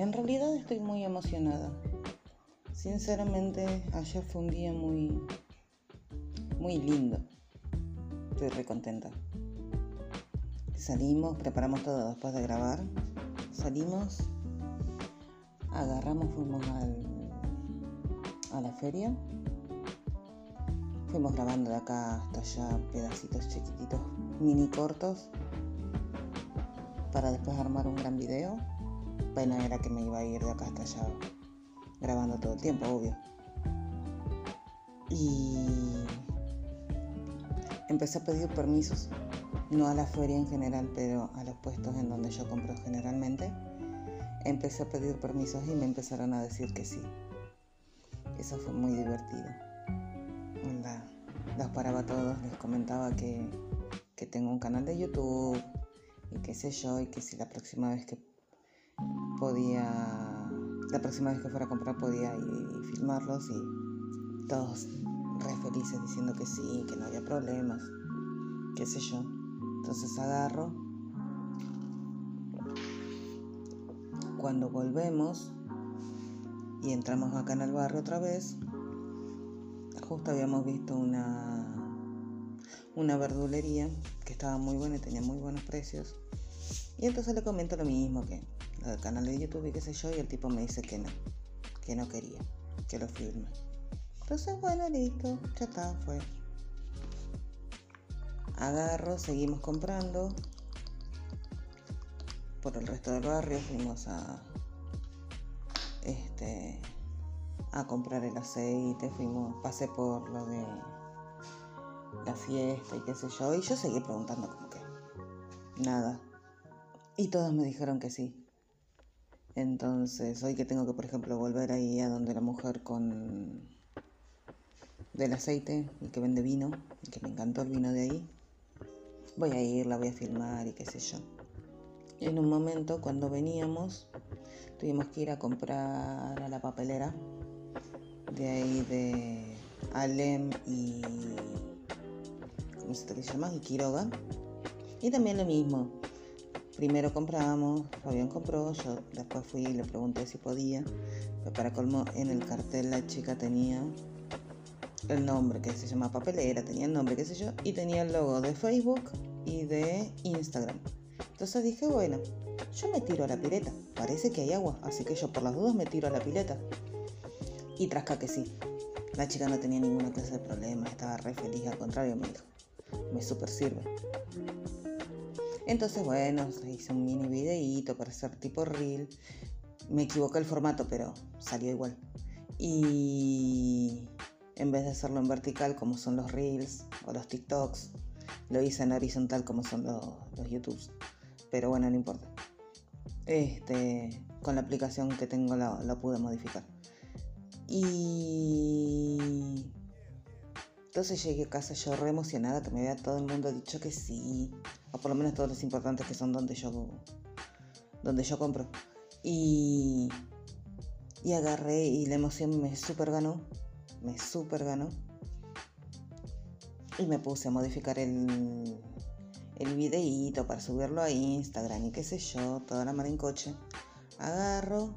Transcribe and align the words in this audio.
En 0.00 0.14
realidad 0.14 0.54
estoy 0.54 0.80
muy 0.80 1.04
emocionada. 1.04 1.70
Sinceramente, 2.72 3.84
ayer 3.92 4.24
fue 4.24 4.40
un 4.40 4.48
día 4.48 4.72
muy, 4.72 5.12
muy 6.58 6.78
lindo. 6.78 7.18
Estoy 8.30 8.48
re 8.48 8.64
contenta. 8.64 9.10
Salimos, 10.74 11.36
preparamos 11.36 11.82
todo 11.82 12.08
después 12.08 12.32
de 12.32 12.40
grabar. 12.40 12.82
Salimos, 13.52 14.20
agarramos, 15.70 16.34
fuimos 16.34 16.66
al, 16.66 16.96
a 18.54 18.60
la 18.62 18.72
feria. 18.72 19.14
Fuimos 21.08 21.34
grabando 21.34 21.72
de 21.72 21.76
acá 21.76 22.22
hasta 22.22 22.40
allá 22.40 22.80
pedacitos 22.90 23.48
chiquititos, 23.48 24.00
mini 24.40 24.66
cortos, 24.68 25.28
para 27.12 27.30
después 27.32 27.58
armar 27.58 27.86
un 27.86 27.96
gran 27.96 28.16
video. 28.16 28.69
Pena 29.34 29.64
era 29.64 29.78
que 29.78 29.90
me 29.90 30.02
iba 30.02 30.18
a 30.18 30.24
ir 30.24 30.42
de 30.42 30.50
acá 30.50 30.66
hasta 30.66 30.82
allá 30.82 31.06
grabando 32.00 32.38
todo 32.38 32.54
el 32.54 32.60
tiempo, 32.60 32.86
obvio. 32.86 33.16
Y 35.10 35.56
empecé 37.88 38.18
a 38.18 38.24
pedir 38.24 38.48
permisos, 38.48 39.10
no 39.70 39.88
a 39.88 39.94
la 39.94 40.06
feria 40.06 40.36
en 40.36 40.46
general, 40.46 40.90
pero 40.94 41.30
a 41.34 41.44
los 41.44 41.56
puestos 41.56 41.96
en 41.96 42.08
donde 42.08 42.30
yo 42.30 42.48
compro 42.48 42.74
generalmente. 42.84 43.52
Empecé 44.44 44.84
a 44.84 44.88
pedir 44.88 45.18
permisos 45.20 45.66
y 45.68 45.74
me 45.74 45.84
empezaron 45.84 46.32
a 46.32 46.42
decir 46.42 46.72
que 46.72 46.84
sí. 46.84 47.02
Eso 48.38 48.56
fue 48.58 48.72
muy 48.72 48.92
divertido. 48.92 49.44
La, 50.82 51.04
los 51.58 51.68
paraba 51.68 52.00
a 52.00 52.06
todos, 52.06 52.40
les 52.42 52.54
comentaba 52.54 53.14
que, 53.14 53.50
que 54.16 54.26
tengo 54.26 54.50
un 54.50 54.58
canal 54.58 54.86
de 54.86 54.96
YouTube 54.96 55.62
y 56.30 56.38
qué 56.38 56.54
sé 56.54 56.70
yo, 56.70 57.00
y 57.00 57.06
que 57.06 57.20
si 57.20 57.36
la 57.36 57.48
próxima 57.48 57.90
vez 57.90 58.06
que 58.06 58.16
podía 59.40 60.30
la 60.90 61.00
próxima 61.00 61.30
vez 61.30 61.40
que 61.40 61.48
fuera 61.48 61.64
a 61.64 61.68
comprar 61.68 61.96
podía 61.96 62.36
ir 62.36 62.68
y 62.78 62.86
filmarlos 62.92 63.48
y 63.50 64.46
todos 64.46 64.86
re 65.38 65.56
felices 65.62 66.00
diciendo 66.02 66.34
que 66.36 66.44
sí, 66.44 66.84
que 66.86 66.96
no 66.96 67.06
había 67.06 67.24
problemas, 67.24 67.80
qué 68.76 68.84
sé 68.84 69.00
yo. 69.00 69.24
Entonces 69.78 70.18
agarro. 70.18 70.74
Cuando 74.38 74.68
volvemos 74.70 75.52
y 76.82 76.92
entramos 76.92 77.34
acá 77.34 77.54
en 77.54 77.62
el 77.62 77.72
barrio 77.72 78.00
otra 78.00 78.18
vez, 78.18 78.56
justo 80.06 80.30
habíamos 80.30 80.64
visto 80.64 80.96
una, 80.96 81.74
una 82.94 83.16
verdulería 83.16 83.88
que 84.24 84.32
estaba 84.32 84.58
muy 84.58 84.76
buena 84.76 84.96
y 84.96 85.00
tenía 85.00 85.22
muy 85.22 85.38
buenos 85.38 85.62
precios. 85.62 86.16
Y 86.98 87.06
entonces 87.06 87.34
le 87.34 87.42
comento 87.42 87.76
lo 87.76 87.84
mismo 87.84 88.26
que 88.26 88.42
del 88.88 89.00
canal 89.00 89.26
de 89.26 89.38
YouTube 89.38 89.66
y 89.66 89.72
qué 89.72 89.80
sé 89.80 89.92
yo, 89.92 90.10
y 90.10 90.20
el 90.20 90.28
tipo 90.28 90.48
me 90.48 90.62
dice 90.62 90.82
que 90.82 90.98
no, 90.98 91.08
que 91.84 91.94
no 91.94 92.08
quería, 92.08 92.40
que 92.88 92.98
lo 92.98 93.08
filme. 93.08 93.48
Entonces, 94.22 94.60
bueno, 94.60 94.88
listo, 94.88 95.38
ya 95.58 95.64
está, 95.64 95.94
fue. 96.04 96.18
Agarro, 98.56 99.18
seguimos 99.18 99.60
comprando. 99.60 100.34
Por 102.62 102.76
el 102.76 102.86
resto 102.86 103.12
del 103.12 103.26
barrio 103.26 103.58
fuimos 103.58 104.06
a 104.06 104.42
este 106.02 106.78
a 107.72 107.86
comprar 107.86 108.24
el 108.24 108.36
aceite, 108.36 109.10
fuimos, 109.10 109.62
pasé 109.62 109.88
por 109.88 110.28
lo 110.30 110.44
de 110.46 110.66
la 112.24 112.34
fiesta 112.34 112.96
y 112.96 113.00
qué 113.00 113.14
sé 113.14 113.28
yo, 113.28 113.54
y 113.54 113.60
yo 113.60 113.76
seguí 113.76 114.00
preguntando 114.00 114.48
como 114.48 114.68
que 114.70 114.80
nada. 115.76 116.20
Y 117.16 117.28
todos 117.28 117.52
me 117.52 117.64
dijeron 117.64 117.98
que 117.98 118.10
sí. 118.10 118.39
Entonces, 119.54 120.42
hoy 120.42 120.54
que 120.54 120.64
tengo 120.64 120.86
que, 120.86 120.92
por 120.92 121.04
ejemplo, 121.04 121.36
volver 121.36 121.72
ahí 121.72 122.00
a 122.00 122.08
donde 122.08 122.34
la 122.34 122.40
mujer 122.40 122.82
con 122.82 123.68
del 125.12 125.32
aceite 125.32 125.88
y 126.00 126.08
que 126.08 126.20
vende 126.20 126.40
vino, 126.40 126.70
que 127.10 127.20
me 127.20 127.28
encantó 127.28 127.62
el 127.62 127.68
vino 127.68 127.92
de 127.92 128.02
ahí, 128.02 128.30
voy 129.36 129.50
a 129.50 129.62
ir, 129.62 129.86
la 129.86 129.96
voy 129.98 130.08
a 130.08 130.12
filmar 130.12 130.66
y 130.66 130.72
qué 130.72 130.86
sé 130.86 130.98
yo. 130.98 131.18
Y 132.20 132.26
en 132.26 132.38
un 132.38 132.48
momento, 132.48 133.00
cuando 133.00 133.28
veníamos, 133.28 134.06
tuvimos 134.78 135.06
que 135.08 135.22
ir 135.22 135.30
a 135.30 135.38
comprar 135.38 136.40
a 136.40 136.48
la 136.48 136.60
papelera 136.60 137.14
de 138.34 138.48
ahí 138.48 138.80
de 138.88 139.56
Alem 139.92 140.50
y. 140.66 141.02
¿Cómo 142.80 142.94
se 142.94 143.14
te 143.14 143.22
llama? 143.22 143.52
Y 143.54 143.60
Quiroga. 143.60 144.08
Y 145.02 145.10
también 145.10 145.38
lo 145.38 145.44
mismo, 145.44 145.90
Primero 146.80 147.12
compramos, 147.12 147.82
Fabián 148.02 148.28
compró, 148.28 148.72
yo 148.72 149.00
después 149.12 149.44
fui 149.44 149.60
y 149.60 149.74
le 149.74 149.84
pregunté 149.84 150.26
si 150.26 150.38
podía, 150.38 150.82
pero 151.40 151.52
para 151.52 151.74
colmo 151.74 152.06
en 152.14 152.30
el 152.30 152.42
cartel 152.46 152.88
la 152.90 153.06
chica 153.06 153.36
tenía 153.36 153.84
el 155.10 155.26
nombre 155.26 155.60
que 155.60 155.72
se 155.72 155.86
llama 155.86 156.10
papelera, 156.10 156.62
tenía 156.62 156.86
el 156.86 156.94
nombre, 156.94 157.16
qué 157.16 157.26
sé 157.26 157.34
yo, 157.34 157.52
y 157.64 157.74
tenía 157.74 158.00
el 158.00 158.14
logo 158.14 158.40
de 158.40 158.54
Facebook 158.54 159.10
y 159.44 159.64
de 159.64 160.10
Instagram. 160.22 160.78
Entonces 161.32 161.64
dije, 161.64 161.86
bueno, 161.86 162.18
yo 162.74 162.88
me 162.88 163.02
tiro 163.02 163.24
a 163.24 163.28
la 163.28 163.36
pileta, 163.36 163.70
parece 163.94 164.32
que 164.32 164.40
hay 164.40 164.54
agua, 164.54 164.78
así 164.80 165.04
que 165.04 165.14
yo 165.14 165.30
por 165.30 165.42
las 165.42 165.54
dudas 165.54 165.74
me 165.74 165.84
tiro 165.84 166.08
a 166.08 166.10
la 166.10 166.20
pileta. 166.20 166.56
Y 167.78 167.88
trasca 167.88 168.18
que 168.18 168.26
sí, 168.26 168.56
la 169.18 169.28
chica 169.28 169.50
no 169.50 169.58
tenía 169.58 169.80
ninguna 169.80 170.10
clase 170.14 170.30
de 170.30 170.38
problema, 170.38 170.86
estaba 170.86 171.18
re 171.18 171.34
feliz, 171.34 171.66
al 171.66 171.76
contrario 171.76 172.16
me 172.16 172.26
dijo, 172.26 172.44
me 173.12 173.20
super 173.20 173.50
sirve. 173.50 173.82
Entonces, 175.70 176.04
bueno, 176.04 176.48
hice 176.66 176.92
un 176.92 177.04
mini 177.04 177.28
videíto 177.28 177.96
para 177.96 178.10
hacer 178.10 178.34
tipo 178.34 178.64
reel. 178.64 179.08
Me 179.88 180.02
equivoqué 180.02 180.40
el 180.40 180.44
formato, 180.44 180.88
pero 180.88 181.14
salió 181.38 181.70
igual. 181.70 181.96
Y 182.58 184.08
en 184.56 184.72
vez 184.72 184.84
de 184.84 184.90
hacerlo 184.90 185.20
en 185.20 185.28
vertical 185.28 185.76
como 185.76 185.96
son 185.96 186.16
los 186.16 186.32
reels 186.32 186.86
o 187.06 187.12
los 187.12 187.28
TikToks, 187.28 187.92
lo 188.48 188.60
hice 188.60 188.82
en 188.82 188.90
horizontal 188.90 189.44
como 189.44 189.62
son 189.62 189.84
los, 189.84 190.04
los 190.36 190.50
YouTubes. 190.50 190.90
Pero 191.52 191.68
bueno, 191.68 191.88
no 191.88 191.94
importa. 191.94 192.28
Este, 193.26 194.24
con 194.42 194.56
la 194.56 194.62
aplicación 194.62 195.08
que 195.16 195.28
tengo 195.28 195.54
la, 195.54 195.80
la 195.84 196.00
pude 196.00 196.18
modificar. 196.18 196.64
Y 197.68 199.70
entonces 200.90 201.22
llegué 201.22 201.44
a 201.44 201.48
casa 201.48 201.72
yo 201.74 201.94
re 201.94 202.08
emocionada 202.08 202.64
que 202.64 202.72
me 202.72 202.82
vea 202.82 202.96
todo 202.96 203.18
el 203.18 203.24
mundo 203.24 203.52
dicho 203.52 203.78
que 203.78 203.92
sí, 203.92 204.50
o 204.90 204.98
por 204.98 205.12
lo 205.12 205.14
menos 205.14 205.34
todos 205.34 205.48
los 205.48 205.62
importantes 205.62 206.04
que 206.04 206.14
son 206.14 206.32
donde 206.32 206.56
yo 206.56 206.88
donde 208.02 208.24
yo 208.24 208.40
compro. 208.40 208.68
Y 209.22 210.08
y 211.22 211.34
agarré 211.34 211.86
y 211.86 212.06
la 212.06 212.16
emoción 212.16 212.60
me 212.60 212.74
super 212.74 213.08
ganó, 213.12 213.40
me 214.02 214.18
super 214.18 214.64
ganó. 214.64 214.90
Y 216.98 217.06
me 217.06 217.20
puse 217.20 217.46
a 217.46 217.50
modificar 217.52 217.96
el 218.00 218.82
el 219.60 219.76
videíto 219.76 220.44
para 220.48 220.60
subirlo 220.60 221.02
a 221.02 221.10
Instagram 221.12 221.84
y 221.84 221.92
qué 221.92 222.02
sé 222.02 222.18
yo, 222.18 222.62
toda 222.66 222.84
la 222.84 222.92
mar 222.92 223.06
en 223.06 223.16
coche. 223.16 223.54
Agarro 224.18 224.92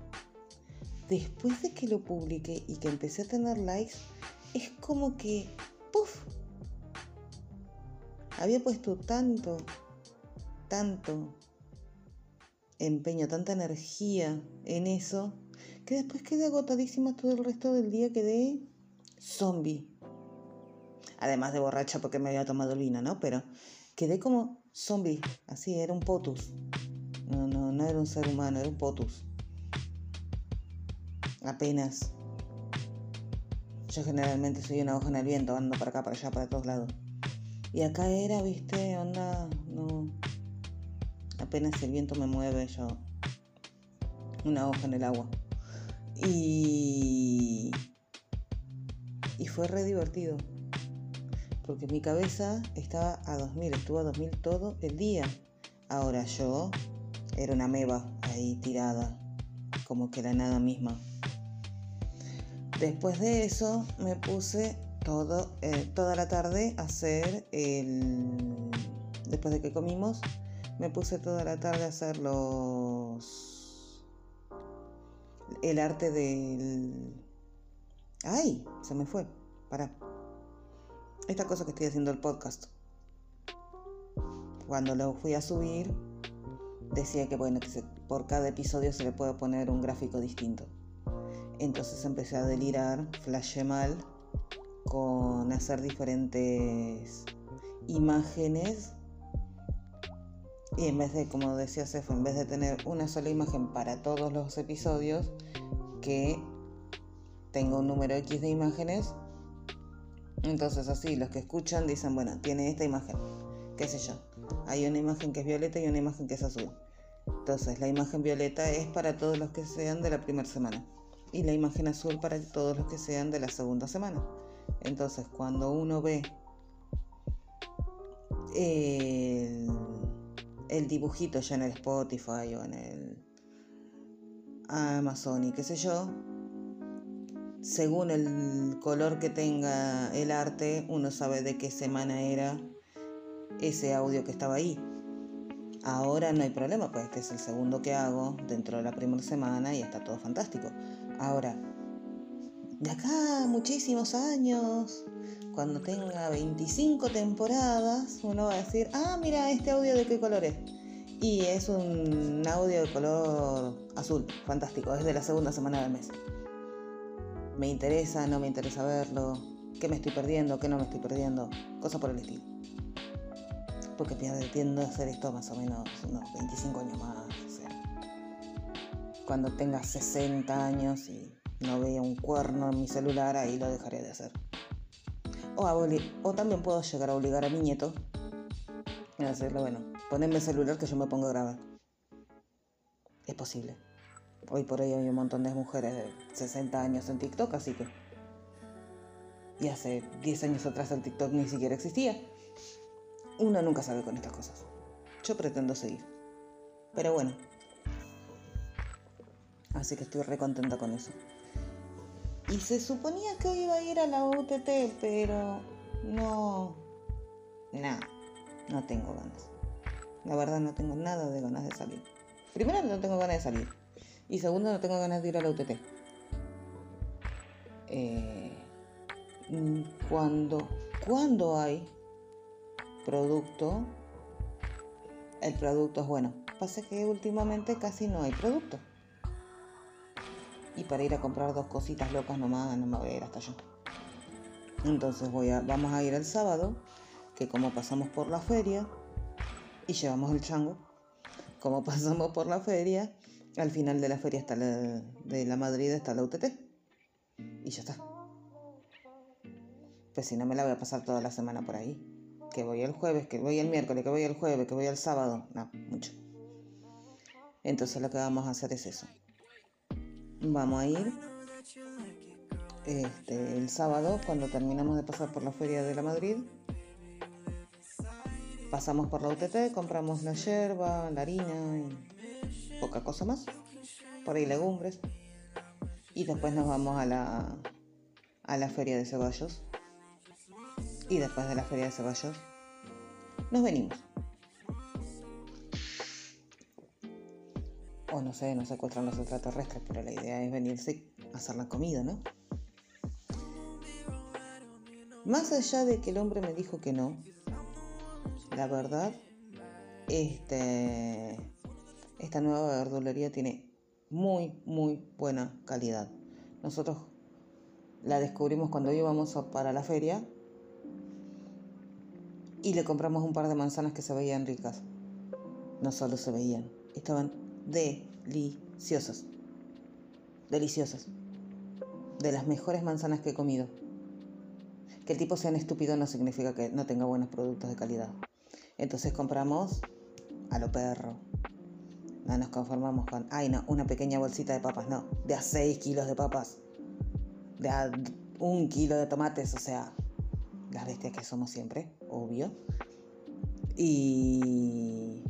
después 1.07 1.61
de 1.61 1.71
que 1.75 1.87
lo 1.87 2.03
publiqué 2.03 2.63
y 2.67 2.77
que 2.77 2.87
empecé 2.87 3.21
a 3.21 3.25
tener 3.25 3.59
likes, 3.59 3.93
es 4.55 4.71
como 4.79 5.17
que 5.17 5.55
¡puf! 5.93 6.17
Había 8.39 8.61
puesto 8.61 8.97
tanto, 8.97 9.57
tanto 10.67 11.37
empeño, 12.79 13.27
tanta 13.27 13.53
energía 13.53 14.41
en 14.65 14.87
eso, 14.87 15.33
que 15.85 15.95
después 15.95 16.23
quedé 16.23 16.47
agotadísima 16.47 17.15
todo 17.15 17.31
el 17.31 17.43
resto 17.43 17.71
del 17.73 17.91
día, 17.91 18.11
quedé 18.11 18.59
zombie. 19.19 19.87
Además 21.19 21.53
de 21.53 21.59
borracha 21.59 21.99
porque 21.99 22.19
me 22.19 22.29
había 22.29 22.43
tomado 22.43 22.73
el 22.73 22.79
vino, 22.79 23.01
¿no? 23.01 23.19
Pero 23.19 23.43
quedé 23.95 24.19
como 24.19 24.61
zombie, 24.73 25.21
así, 25.47 25.79
era 25.79 25.93
un 25.93 26.01
potus. 26.01 26.53
No, 27.27 27.47
no, 27.47 27.71
no 27.71 27.87
era 27.87 27.97
un 27.99 28.07
ser 28.07 28.27
humano, 28.27 28.59
era 28.59 28.67
un 28.67 28.77
potus. 28.77 29.23
Apenas. 31.43 32.13
Yo 33.93 34.03
generalmente 34.03 34.59
soy 34.63 34.81
una 34.81 34.97
hoja 34.97 35.09
en 35.09 35.17
el 35.17 35.23
viento, 35.23 35.55
ando 35.55 35.77
para 35.77 35.91
acá, 35.91 36.03
para 36.03 36.15
allá, 36.15 36.31
para 36.31 36.49
todos 36.49 36.65
lados. 36.65 36.91
Y 37.73 37.83
acá 37.83 38.07
era, 38.07 38.41
viste, 38.41 38.97
onda, 38.97 39.47
no. 39.67 40.11
Apenas 41.37 41.83
el 41.83 41.91
viento 41.91 42.15
me 42.15 42.25
mueve, 42.25 42.65
yo. 42.65 42.87
Una 44.45 44.67
hoja 44.67 44.85
en 44.85 44.95
el 44.95 45.03
agua. 45.03 45.29
Y. 46.15 47.69
Y 49.37 49.45
fue 49.45 49.67
re 49.67 49.83
divertido. 49.83 50.37
Porque 51.63 51.85
mi 51.85 52.01
cabeza 52.01 52.63
estaba 52.73 53.21
a 53.25 53.37
2000, 53.37 53.75
estuvo 53.75 53.99
a 53.99 54.03
2000 54.03 54.31
todo 54.41 54.75
el 54.81 54.97
día. 54.97 55.25
Ahora 55.89 56.25
yo 56.25 56.71
era 57.37 57.53
una 57.53 57.67
meba 57.67 58.11
ahí 58.23 58.55
tirada, 58.55 59.19
como 59.83 60.09
que 60.09 60.23
la 60.23 60.33
nada 60.33 60.57
misma. 60.57 60.99
Después 62.83 63.17
de 63.17 63.45
eso 63.45 63.87
me 63.97 64.17
puse 64.17 64.77
todo, 65.05 65.53
eh, 65.61 65.89
toda 65.95 66.17
la 66.17 66.27
tarde 66.27 66.75
a 66.77 66.81
hacer 66.81 67.47
el... 67.53 68.69
Después 69.25 69.53
de 69.53 69.61
que 69.61 69.71
comimos, 69.71 70.19
me 70.79 70.89
puse 70.89 71.17
toda 71.17 71.45
la 71.45 71.57
tarde 71.61 71.85
a 71.85 71.87
hacer 71.87 72.17
los... 72.17 74.03
el 75.61 75.79
arte 75.79 76.11
del... 76.11 77.23
¡Ay! 78.25 78.65
Se 78.81 78.93
me 78.93 79.05
fue. 79.05 79.25
Para. 79.69 79.89
Esta 81.29 81.45
cosa 81.45 81.63
que 81.63 81.69
estoy 81.69 81.87
haciendo 81.87 82.11
el 82.11 82.19
podcast. 82.19 82.65
Cuando 84.67 84.93
lo 84.93 85.13
fui 85.13 85.35
a 85.35 85.41
subir, 85.41 85.95
decía 86.93 87.29
que 87.29 87.37
bueno, 87.37 87.61
que 87.61 87.81
por 88.09 88.27
cada 88.27 88.49
episodio 88.49 88.91
se 88.91 89.05
le 89.05 89.13
puede 89.13 89.35
poner 89.35 89.69
un 89.69 89.81
gráfico 89.81 90.19
distinto. 90.19 90.67
Entonces 91.63 92.03
empecé 92.03 92.35
a 92.35 92.45
delirar, 92.45 93.07
flashé 93.21 93.63
mal, 93.63 93.97
con 94.83 95.49
hacer 95.53 95.81
diferentes 95.81 97.23
imágenes. 97.87 98.91
Y 100.75 100.87
en 100.87 100.97
vez 100.97 101.13
de, 101.13 101.29
como 101.29 101.55
decía 101.55 101.85
Cefo, 101.85 102.11
en 102.11 102.25
vez 102.25 102.35
de 102.35 102.43
tener 102.43 102.85
una 102.85 103.07
sola 103.07 103.29
imagen 103.29 103.71
para 103.71 104.01
todos 104.01 104.33
los 104.33 104.57
episodios, 104.57 105.31
que 106.01 106.37
tengo 107.51 107.79
un 107.79 107.87
número 107.87 108.13
X 108.15 108.41
de 108.41 108.49
imágenes. 108.49 109.15
Entonces 110.41 110.89
así 110.89 111.15
los 111.15 111.29
que 111.29 111.39
escuchan 111.39 111.87
dicen, 111.87 112.13
bueno, 112.13 112.41
tiene 112.41 112.69
esta 112.69 112.83
imagen, 112.83 113.15
qué 113.77 113.87
sé 113.87 113.99
yo. 113.99 114.19
Hay 114.67 114.85
una 114.85 114.97
imagen 114.97 115.31
que 115.31 115.39
es 115.39 115.45
violeta 115.45 115.79
y 115.79 115.87
una 115.87 115.99
imagen 115.99 116.27
que 116.27 116.33
es 116.33 116.43
azul. 116.43 116.69
Entonces 117.25 117.79
la 117.79 117.87
imagen 117.87 118.21
violeta 118.21 118.69
es 118.69 118.87
para 118.87 119.15
todos 119.15 119.37
los 119.37 119.51
que 119.51 119.65
sean 119.65 120.01
de 120.01 120.09
la 120.09 120.25
primera 120.25 120.49
semana 120.49 120.85
y 121.33 121.43
la 121.43 121.51
imagen 121.51 121.87
azul 121.87 122.19
para 122.19 122.39
todos 122.39 122.77
los 122.77 122.87
que 122.87 122.97
sean 122.97 123.31
de 123.31 123.39
la 123.39 123.49
segunda 123.49 123.87
semana. 123.87 124.23
Entonces 124.81 125.27
cuando 125.27 125.71
uno 125.71 126.01
ve 126.01 126.21
el, 128.55 129.67
dibujito 130.87 131.39
ya 131.39 131.55
en 131.55 131.63
el 131.63 131.71
Spotify 131.71 132.55
o 132.55 132.63
en 132.63 132.73
el 132.73 133.17
Amazon 134.69 135.43
y 135.43 135.51
qué 135.51 135.63
sé 135.63 135.75
yo, 135.75 136.07
según 137.61 138.11
el 138.11 138.77
color 138.79 139.19
que 139.19 139.29
tenga 139.29 140.13
el 140.15 140.31
arte, 140.31 140.85
uno 140.89 141.09
sabe 141.11 141.41
de 141.41 141.57
qué 141.57 141.71
semana 141.71 142.21
era 142.21 142.59
ese 143.59 143.93
audio 143.95 144.23
que 144.23 144.31
estaba 144.31 144.55
ahí. 144.55 144.77
Ahora 145.85 146.31
no 146.31 146.43
hay 146.43 146.49
problema, 146.49 146.91
pues 146.91 147.05
este 147.05 147.19
es 147.19 147.31
el 147.31 147.39
segundo 147.39 147.81
que 147.81 147.93
hago 147.93 148.37
dentro 148.47 148.77
de 148.77 148.83
la 148.83 148.91
primera 148.91 149.21
semana 149.21 149.73
y 149.73 149.81
está 149.81 150.03
todo 150.03 150.17
fantástico. 150.17 150.69
Ahora, 151.19 151.55
de 152.79 152.89
acá 152.89 153.45
muchísimos 153.47 154.13
años, 154.13 155.05
cuando 155.53 155.81
tenga 155.81 156.29
25 156.29 157.09
temporadas, 157.09 158.19
uno 158.23 158.45
va 158.45 158.53
a 158.53 158.57
decir, 158.57 158.89
ah, 158.93 159.17
mira, 159.21 159.51
este 159.51 159.71
audio 159.71 159.95
de 159.95 160.05
qué 160.05 160.19
color 160.19 160.43
es. 160.43 160.55
Y 161.21 161.41
es 161.41 161.69
un 161.69 162.43
audio 162.47 162.81
de 162.81 162.91
color 162.91 163.73
azul, 163.95 164.25
fantástico, 164.45 164.93
es 164.93 165.05
de 165.05 165.13
la 165.13 165.21
segunda 165.21 165.51
semana 165.51 165.81
del 165.81 165.91
mes. 165.91 166.09
Me 167.57 167.69
interesa, 167.69 168.27
no 168.27 168.39
me 168.39 168.47
interesa 168.47 168.83
verlo, 168.83 169.39
qué 169.79 169.87
me 169.87 169.95
estoy 169.95 170.11
perdiendo, 170.11 170.59
qué 170.59 170.67
no 170.67 170.77
me 170.77 170.83
estoy 170.83 170.99
perdiendo, 170.99 171.49
cosas 171.79 172.01
por 172.01 172.09
el 172.09 172.17
estilo 172.17 172.53
porque 173.97 174.15
tiendo 174.15 174.81
a 174.81 174.85
hacer 174.85 175.07
esto 175.07 175.31
más 175.31 175.49
o 175.51 175.55
menos 175.55 175.87
unos 176.09 176.33
25 176.33 176.79
años 176.79 176.97
más. 176.97 177.52
Cuando 179.25 179.51
tenga 179.51 179.83
60 179.83 180.65
años 180.65 181.07
y 181.07 181.33
no 181.59 181.79
vea 181.79 182.01
un 182.01 182.15
cuerno 182.15 182.69
en 182.69 182.79
mi 182.79 182.87
celular, 182.87 183.37
ahí 183.37 183.57
lo 183.57 183.69
dejaré 183.69 184.01
de 184.01 184.11
hacer. 184.11 184.31
O, 185.55 185.67
o 186.23 186.33
también 186.33 186.61
puedo 186.61 186.81
llegar 186.81 187.09
a 187.09 187.15
obligar 187.15 187.45
a 187.45 187.49
mi 187.49 187.59
nieto 187.59 187.93
a 189.25 189.31
hacerlo, 189.31 189.61
bueno, 189.61 189.79
ponerme 190.09 190.35
el 190.35 190.41
celular 190.41 190.77
que 190.77 190.85
yo 190.85 190.95
me 190.95 191.07
pongo 191.07 191.27
a 191.27 191.29
grabar. 191.29 191.57
Es 193.25 193.35
posible. 193.35 193.77
Hoy 194.49 194.63
por 194.63 194.81
hoy 194.81 194.91
hay 194.91 195.07
un 195.07 195.15
montón 195.15 195.43
de 195.43 195.53
mujeres 195.53 195.93
de 195.95 196.35
60 196.35 196.81
años 196.81 197.09
en 197.09 197.19
TikTok, 197.19 197.53
así 197.53 197.73
que... 197.73 197.87
Y 199.59 199.69
hace 199.69 200.03
10 200.21 200.43
años 200.43 200.65
atrás 200.65 200.91
el 200.91 201.01
TikTok 201.01 201.31
ni 201.31 201.47
siquiera 201.47 201.75
existía. 201.75 202.19
Uno 203.39 203.61
nunca 203.61 203.81
sabe 203.81 204.03
con 204.03 204.15
estas 204.15 204.33
cosas. 204.33 204.65
Yo 205.23 205.37
pretendo 205.37 205.73
seguir. 205.75 206.03
Pero 206.93 207.13
bueno. 207.13 207.33
Así 209.73 209.95
que 209.95 210.03
estoy 210.03 210.21
re 210.21 210.37
contenta 210.37 210.77
con 210.77 210.93
eso. 210.93 211.11
Y 212.49 212.59
se 212.59 212.79
suponía 212.79 213.37
que 213.39 213.47
hoy 213.47 213.59
iba 213.63 213.73
a 213.73 213.81
ir 213.81 213.99
a 213.99 214.07
la 214.07 214.25
UTT, 214.25 214.69
pero 215.01 215.59
no. 216.03 216.75
Nada. 217.71 218.01
No 218.69 218.83
tengo 218.85 219.13
ganas. 219.13 219.49
La 220.25 220.35
verdad 220.35 220.59
no 220.59 220.73
tengo 220.73 220.95
nada 220.95 221.29
de 221.29 221.41
ganas 221.41 221.65
de 221.65 221.75
salir. 221.75 222.03
Primero 222.53 222.81
no 222.83 222.99
tengo 222.99 223.17
ganas 223.17 223.37
de 223.37 223.41
salir. 223.41 223.67
Y 224.29 224.39
segundo 224.39 224.71
no 224.71 224.79
tengo 224.79 224.99
ganas 224.99 225.21
de 225.21 225.29
ir 225.29 225.37
a 225.37 225.41
la 225.41 225.49
UTT. 225.49 225.71
Eh, 227.87 228.51
cuando, 230.09 230.67
cuando 231.05 231.59
hay 231.59 231.87
producto, 233.05 233.85
el 235.41 235.53
producto 235.55 236.01
es 236.01 236.07
bueno. 236.07 236.33
Pasa 236.59 236.81
que 236.81 237.05
últimamente 237.05 237.77
casi 237.77 238.07
no 238.07 238.21
hay 238.23 238.31
producto. 238.31 238.79
Y 240.75 240.83
para 240.83 241.03
ir 241.03 241.13
a 241.13 241.21
comprar 241.21 241.53
dos 241.53 241.67
cositas 241.67 242.11
locas 242.11 242.37
nomás 242.37 242.77
no 242.77 242.85
me 242.85 242.97
voy 242.97 243.09
a 243.09 243.17
ir 243.17 243.23
hasta 243.23 243.39
allá. 243.39 243.53
Entonces 244.85 245.31
voy 245.31 245.49
a, 245.49 245.61
vamos 245.61 245.93
a 245.93 246.03
ir 246.03 246.13
el 246.13 246.25
sábado, 246.25 246.75
que 247.35 247.47
como 247.47 247.73
pasamos 247.73 248.09
por 248.09 248.27
la 248.27 248.39
feria 248.39 248.87
y 249.87 249.93
llevamos 249.93 250.31
el 250.31 250.41
chango, 250.41 250.77
como 251.59 251.83
pasamos 251.83 252.31
por 252.31 252.47
la 252.47 252.59
feria, 252.59 253.13
al 253.57 253.71
final 253.71 254.01
de 254.01 254.09
la 254.09 254.17
feria 254.17 254.39
está 254.39 254.55
la, 254.55 254.65
de 254.65 255.45
la 255.45 255.55
Madrid 255.55 255.91
está 255.91 256.13
la 256.13 256.23
UTT. 256.23 256.45
Y 257.37 257.69
ya 257.69 257.81
está. 257.81 257.97
Pues 260.13 260.27
si 260.27 260.37
no 260.37 260.45
me 260.45 260.55
la 260.55 260.63
voy 260.63 260.73
a 260.73 260.79
pasar 260.79 261.03
toda 261.05 261.21
la 261.21 261.31
semana 261.31 261.65
por 261.65 261.75
ahí 261.75 262.13
que 262.53 262.63
voy 262.63 262.81
el 262.81 262.93
jueves, 262.93 263.27
que 263.27 263.39
voy 263.39 263.59
el 263.59 263.67
miércoles, 263.67 264.03
que 264.03 264.09
voy 264.09 264.21
el 264.21 264.35
jueves, 264.35 264.67
que 264.67 264.73
voy 264.73 264.85
el 264.85 264.95
sábado. 264.95 265.47
No, 265.53 265.69
mucho. 265.89 266.13
Entonces 267.63 268.01
lo 268.01 268.09
que 268.09 268.17
vamos 268.17 268.45
a 268.45 268.51
hacer 268.51 268.71
es 268.71 268.85
eso. 268.85 269.07
Vamos 270.43 270.81
a 270.81 270.87
ir 270.87 271.13
este, 272.85 273.57
el 273.57 273.69
sábado, 273.69 274.19
cuando 274.25 274.47
terminamos 274.47 274.95
de 274.97 275.03
pasar 275.03 275.31
por 275.31 275.43
la 275.43 275.51
Feria 275.51 275.83
de 275.83 275.95
la 275.95 276.01
Madrid. 276.01 276.37
Pasamos 278.69 279.07
por 279.07 279.21
la 279.21 279.29
UTT, 279.29 279.73
compramos 279.73 280.23
la 280.23 280.33
yerba, 280.33 281.09
la 281.11 281.21
harina 281.21 281.77
y 281.77 282.79
poca 282.79 283.03
cosa 283.03 283.25
más. 283.25 283.45
Por 284.25 284.35
ahí 284.35 284.45
legumbres. 284.45 284.99
Y 286.13 286.25
después 286.25 286.53
nos 286.53 286.67
vamos 286.67 286.99
a 286.99 287.05
la, 287.05 287.57
a 288.43 288.57
la 288.57 288.69
Feria 288.69 288.97
de 288.97 289.05
Ceballos 289.05 289.63
y 291.09 291.19
después 291.19 291.47
de 291.47 291.55
la 291.55 291.63
feria 291.63 291.85
de 291.85 291.91
ceballos 291.91 292.35
nos 293.51 293.63
venimos. 293.63 293.97
No 298.23 298.33
sé, 298.33 298.55
no 298.55 298.65
secuestran 298.65 299.05
los 299.05 299.17
extraterrestres, 299.17 299.83
pero 299.87 300.01
la 300.01 300.11
idea 300.11 300.41
es 300.43 300.51
venirse 300.51 301.03
a 301.33 301.37
hacer 301.37 301.55
la 301.55 301.67
comida, 301.67 302.03
¿no? 302.03 302.19
Más 305.25 305.51
allá 305.53 305.85
de 305.85 305.99
que 305.99 306.09
el 306.09 306.17
hombre 306.17 306.41
me 306.41 306.53
dijo 306.53 306.79
que 306.79 306.91
no, 306.91 307.17
la 308.55 308.67
verdad, 308.67 309.13
este, 310.09 311.37
esta 312.19 312.41
nueva 312.41 312.67
verdulería 312.67 313.31
tiene 313.31 313.73
muy, 314.09 314.61
muy 314.65 315.01
buena 315.17 315.59
calidad. 315.65 316.11
Nosotros 316.61 316.97
la 318.03 318.19
descubrimos 318.19 318.69
cuando 318.69 318.91
íbamos 318.91 319.33
para 319.51 319.71
la 319.71 319.81
feria 319.81 320.27
y 322.61 322.73
le 322.73 322.83
compramos 322.83 323.23
un 323.23 323.33
par 323.33 323.47
de 323.47 323.55
manzanas 323.55 323.93
que 323.93 324.01
se 324.01 324.13
veían 324.13 324.45
ricas. 324.45 324.81
No 325.81 325.91
solo 325.91 326.17
se 326.17 326.31
veían, 326.31 326.69
estaban 326.95 327.31
deliciosas. 328.25 329.25
Deliciosas. 330.49 331.07
De 332.19 332.31
las 332.31 332.47
mejores 332.47 332.83
manzanas 332.83 333.21
que 333.21 333.31
he 333.31 333.33
comido. 333.33 333.67
Que 335.05 335.13
el 335.13 335.19
tipo 335.19 335.37
sea 335.37 335.51
estúpido 335.51 335.97
no 335.97 336.07
significa 336.07 336.53
que 336.53 336.69
no 336.69 336.85
tenga 336.85 337.05
buenos 337.05 337.29
productos 337.29 337.69
de 337.69 337.75
calidad. 337.75 338.09
Entonces 338.77 339.13
compramos 339.13 339.81
a 340.49 340.59
lo 340.59 340.71
perro. 340.71 341.15
No 342.25 342.37
nos 342.37 342.49
conformamos 342.49 343.05
con, 343.05 343.27
ay 343.31 343.49
no, 343.49 343.65
una 343.67 343.85
pequeña 343.85 344.17
bolsita 344.17 344.53
de 344.53 344.61
papas, 344.61 344.87
no, 344.87 345.09
de 345.25 345.35
a 345.35 345.41
6 345.41 345.77
kilos 345.79 346.07
de 346.07 346.15
papas, 346.15 346.57
de 347.59 347.69
a 347.69 347.91
un 348.39 348.69
kilo 348.69 348.95
de 348.95 349.07
tomates, 349.07 349.53
o 349.53 349.59
sea, 349.59 349.93
las 350.71 350.85
bestias 350.85 351.11
que 351.11 351.23
somos 351.23 351.49
siempre 351.49 351.91
obvio. 352.09 352.51
Y... 353.75 355.22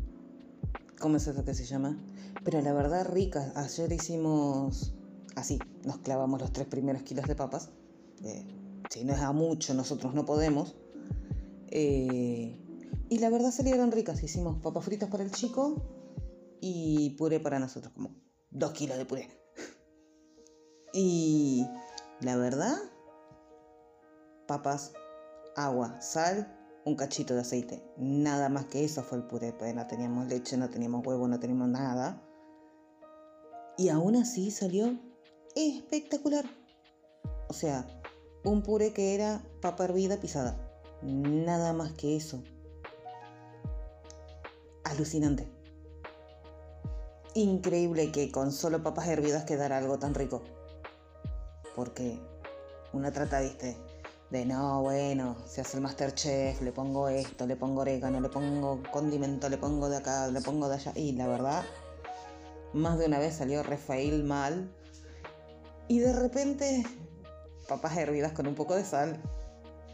¿Cómo 1.03 1.17
es 1.17 1.27
eso 1.27 1.43
que 1.43 1.53
se 1.53 1.65
llama? 1.65 1.97
Pero 2.45 2.61
la 2.61 2.71
verdad 2.71 3.05
rica. 3.05 3.51
Ayer 3.57 3.91
hicimos 3.91 4.93
así, 5.35 5.59
nos 5.83 5.97
clavamos 5.97 6.39
los 6.39 6.53
tres 6.53 6.65
primeros 6.65 7.03
kilos 7.03 7.27
de 7.27 7.35
papas. 7.35 7.71
Eh, 8.23 8.45
si 8.89 9.03
no 9.03 9.11
es 9.11 9.19
a 9.19 9.33
mucho, 9.33 9.73
nosotros 9.73 10.13
no 10.13 10.25
podemos. 10.25 10.77
Eh, 11.67 12.57
y 13.09 13.19
la 13.19 13.29
verdad 13.29 13.51
salieron 13.51 13.91
ricas. 13.91 14.23
Hicimos 14.23 14.61
papas 14.61 14.85
fritas 14.85 15.09
para 15.09 15.25
el 15.25 15.31
chico 15.31 15.75
y 16.61 17.09
puré 17.17 17.41
para 17.41 17.59
nosotros, 17.59 17.91
como 17.91 18.15
dos 18.49 18.71
kilos 18.71 18.97
de 18.97 19.05
puré. 19.05 19.27
Y 20.93 21.67
la 22.21 22.37
verdad, 22.37 22.77
papas, 24.47 24.93
agua, 25.57 25.99
sal, 25.99 26.57
un 26.85 26.95
cachito 26.95 27.33
de 27.33 27.41
aceite. 27.41 27.83
Nada 27.97 28.49
más 28.49 28.65
que 28.65 28.83
eso 28.83 29.03
fue 29.03 29.17
el 29.17 29.23
puré. 29.25 29.53
Pues 29.53 29.73
no 29.73 29.87
teníamos 29.87 30.27
leche, 30.27 30.57
no 30.57 30.69
teníamos 30.69 31.05
huevo, 31.05 31.27
no 31.27 31.39
teníamos 31.39 31.69
nada. 31.69 32.21
Y 33.77 33.89
aún 33.89 34.15
así 34.15 34.51
salió 34.51 34.99
espectacular. 35.55 36.45
O 37.47 37.53
sea, 37.53 37.85
un 38.43 38.61
puré 38.61 38.93
que 38.93 39.15
era 39.15 39.43
papa 39.61 39.85
hervida 39.85 40.19
pisada. 40.19 40.57
Nada 41.01 41.73
más 41.73 41.93
que 41.93 42.15
eso. 42.15 42.43
Alucinante. 44.83 45.47
Increíble 47.35 48.11
que 48.11 48.31
con 48.31 48.51
solo 48.51 48.83
papas 48.83 49.07
hervidas 49.07 49.45
quedara 49.45 49.77
algo 49.77 49.97
tan 49.97 50.13
rico. 50.13 50.43
Porque 51.75 52.19
una 52.91 53.11
trata, 53.11 53.41
viste, 53.41 53.75
de 54.33 54.45
no, 54.47 54.81
bueno, 54.81 55.37
se 55.45 55.61
hace 55.61 55.77
el 55.77 55.83
Masterchef, 55.83 56.59
le 56.63 56.71
pongo 56.71 57.07
esto, 57.07 57.45
le 57.45 57.55
pongo 57.55 57.81
orégano, 57.81 58.19
le 58.19 58.29
pongo 58.29 58.81
condimento, 58.91 59.47
le 59.47 59.59
pongo 59.59 59.89
de 59.89 59.97
acá, 59.97 60.27
le 60.29 60.41
pongo 60.41 60.67
de 60.67 60.73
allá. 60.73 60.91
Y 60.95 61.11
la 61.11 61.27
verdad, 61.27 61.63
más 62.73 62.97
de 62.97 63.05
una 63.05 63.19
vez 63.19 63.35
salió 63.35 63.61
Rafael 63.61 64.23
mal. 64.23 64.73
Y 65.87 65.99
de 65.99 66.13
repente, 66.13 66.83
papas 67.67 67.95
hervidas 67.95 68.31
con 68.31 68.47
un 68.47 68.55
poco 68.55 68.73
de 68.73 68.83
sal 68.83 69.21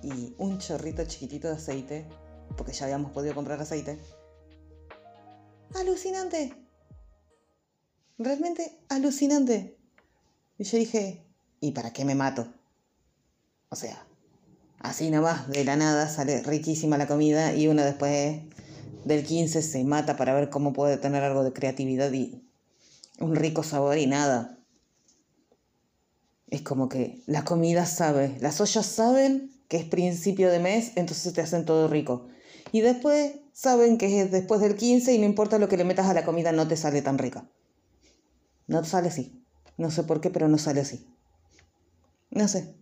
y 0.02 0.34
un 0.38 0.58
chorrito 0.58 1.04
chiquitito 1.04 1.50
de 1.50 1.56
aceite, 1.56 2.08
porque 2.56 2.72
ya 2.72 2.86
habíamos 2.86 3.12
podido 3.12 3.36
comprar 3.36 3.60
aceite. 3.60 4.00
¡Alucinante! 5.76 6.56
Realmente 8.18 8.80
alucinante. 8.88 9.78
Y 10.58 10.64
yo 10.64 10.78
dije, 10.78 11.26
¿y 11.60 11.72
para 11.72 11.92
qué 11.92 12.06
me 12.06 12.16
mato? 12.16 12.48
O 13.70 13.76
sea, 13.76 14.06
Así 14.80 15.10
nomás, 15.10 15.50
de 15.50 15.66
la 15.66 15.76
nada, 15.76 16.08
sale 16.08 16.42
riquísima 16.42 16.98
la 16.98 17.08
comida 17.08 17.54
y 17.54 17.68
uno 17.68 17.84
después 17.84 18.42
del 19.04 19.26
15 19.26 19.62
se 19.62 19.84
mata 19.84 20.16
para 20.16 20.34
ver 20.34 20.50
cómo 20.50 20.72
puede 20.72 20.98
tener 20.98 21.24
algo 21.24 21.44
de 21.44 21.52
creatividad 21.52 22.12
y 22.14 22.42
un 23.20 23.36
rico 23.36 23.64
sabor 23.64 23.98
y 23.98 24.08
nada. 24.08 24.58
Es 26.48 26.62
como 26.62 26.88
que 26.88 27.22
la 27.28 27.44
comida 27.44 27.86
sabe, 27.86 28.38
las 28.40 28.62
ollas 28.62 28.86
saben 28.86 29.52
que 29.68 29.78
es 29.78 29.86
principio 29.86 30.50
de 30.50 30.60
mes, 30.60 30.94
entonces 30.96 31.34
te 31.34 31.42
hacen 31.42 31.66
todo 31.66 31.88
rico. 31.88 32.28
Y 32.72 32.82
después 32.82 33.34
saben 33.52 33.98
que 33.98 34.22
es 34.22 34.32
después 34.32 34.62
del 34.62 34.76
15 34.76 35.14
y 35.14 35.20
no 35.20 35.26
importa 35.26 35.60
lo 35.60 35.68
que 35.68 35.78
le 35.78 35.84
metas 35.84 36.08
a 36.08 36.14
la 36.14 36.26
comida, 36.26 36.52
no 36.52 36.68
te 36.68 36.78
sale 36.78 37.02
tan 37.02 37.18
rica. 37.18 37.48
No 38.68 38.84
sale 38.84 39.10
así. 39.10 39.44
No 39.78 39.92
sé 39.92 40.04
por 40.04 40.22
qué, 40.22 40.30
pero 40.30 40.48
no 40.48 40.58
sale 40.58 40.82
así. 40.82 41.06
No 42.32 42.48
sé. 42.48 42.79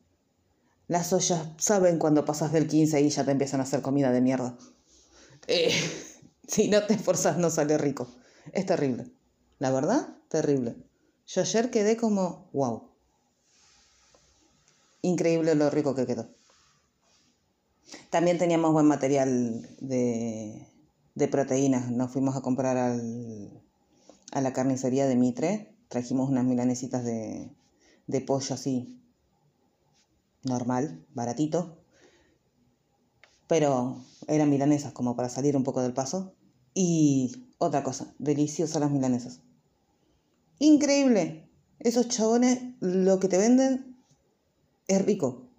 Las 0.88 1.12
ollas 1.12 1.48
saben 1.58 2.00
cuando 2.00 2.24
pasas 2.25 2.51
del 2.51 2.67
15 2.67 3.01
y 3.01 3.10
ya 3.10 3.25
te 3.25 3.32
empiezan 3.32 3.60
a 3.60 3.63
hacer 3.63 3.82
comida 3.82 4.12
de 4.12 4.22
mierda. 4.22 4.58
Eh, 5.48 5.72
si 6.48 6.70
no 6.70 6.86
te 6.86 6.94
esforzas 6.94 7.38
no 7.38 7.50
sale 7.50 7.77
rico. 7.77 8.08
Es 8.53 8.65
terrible. 8.65 9.12
La 9.60 9.72
verdad, 9.72 10.15
terrible. 10.29 10.77
Yo 11.27 11.41
ayer 11.41 11.70
quedé 11.70 11.98
como, 11.98 12.50
wow. 12.53 12.89
Increíble 15.01 15.56
lo 15.56 15.70
rico 15.70 15.94
que 15.94 16.06
quedó. 16.06 16.29
También 18.10 18.38
teníamos 18.38 18.72
buen 18.72 18.86
material 18.86 19.67
de, 19.79 20.67
de 21.15 21.27
proteínas. 21.27 21.91
Nos 21.91 22.12
fuimos 22.12 22.36
a 22.36 22.41
comprar 22.41 22.77
al, 22.77 23.62
a 24.32 24.41
la 24.41 24.53
carnicería 24.53 25.06
de 25.06 25.15
Mitre. 25.15 25.75
Trajimos 25.89 26.29
unas 26.29 26.46
milanesitas 26.46 27.03
de, 27.03 27.51
de 28.08 28.22
pollo 28.22 28.56
así, 28.56 29.01
normal, 30.48 31.06
baratito, 31.13 31.77
pero 33.48 34.04
eran 34.27 34.50
milanesas 34.50 34.92
como 34.92 35.16
para 35.16 35.30
salir 35.30 35.56
un 35.56 35.63
poco 35.63 35.82
del 35.82 35.94
paso. 35.94 36.34
Y 36.74 37.50
otra 37.58 37.84
cosa, 37.84 38.13
deliciosas 38.20 38.80
las 38.80 38.92
milanesas. 38.92 39.42
Increíble. 40.60 41.50
Esos 41.80 42.08
chabones 42.08 42.60
lo 42.80 43.20
que 43.20 43.27
te 43.27 43.38
venden 43.38 43.98
es 44.88 45.04
rico. 45.06 45.50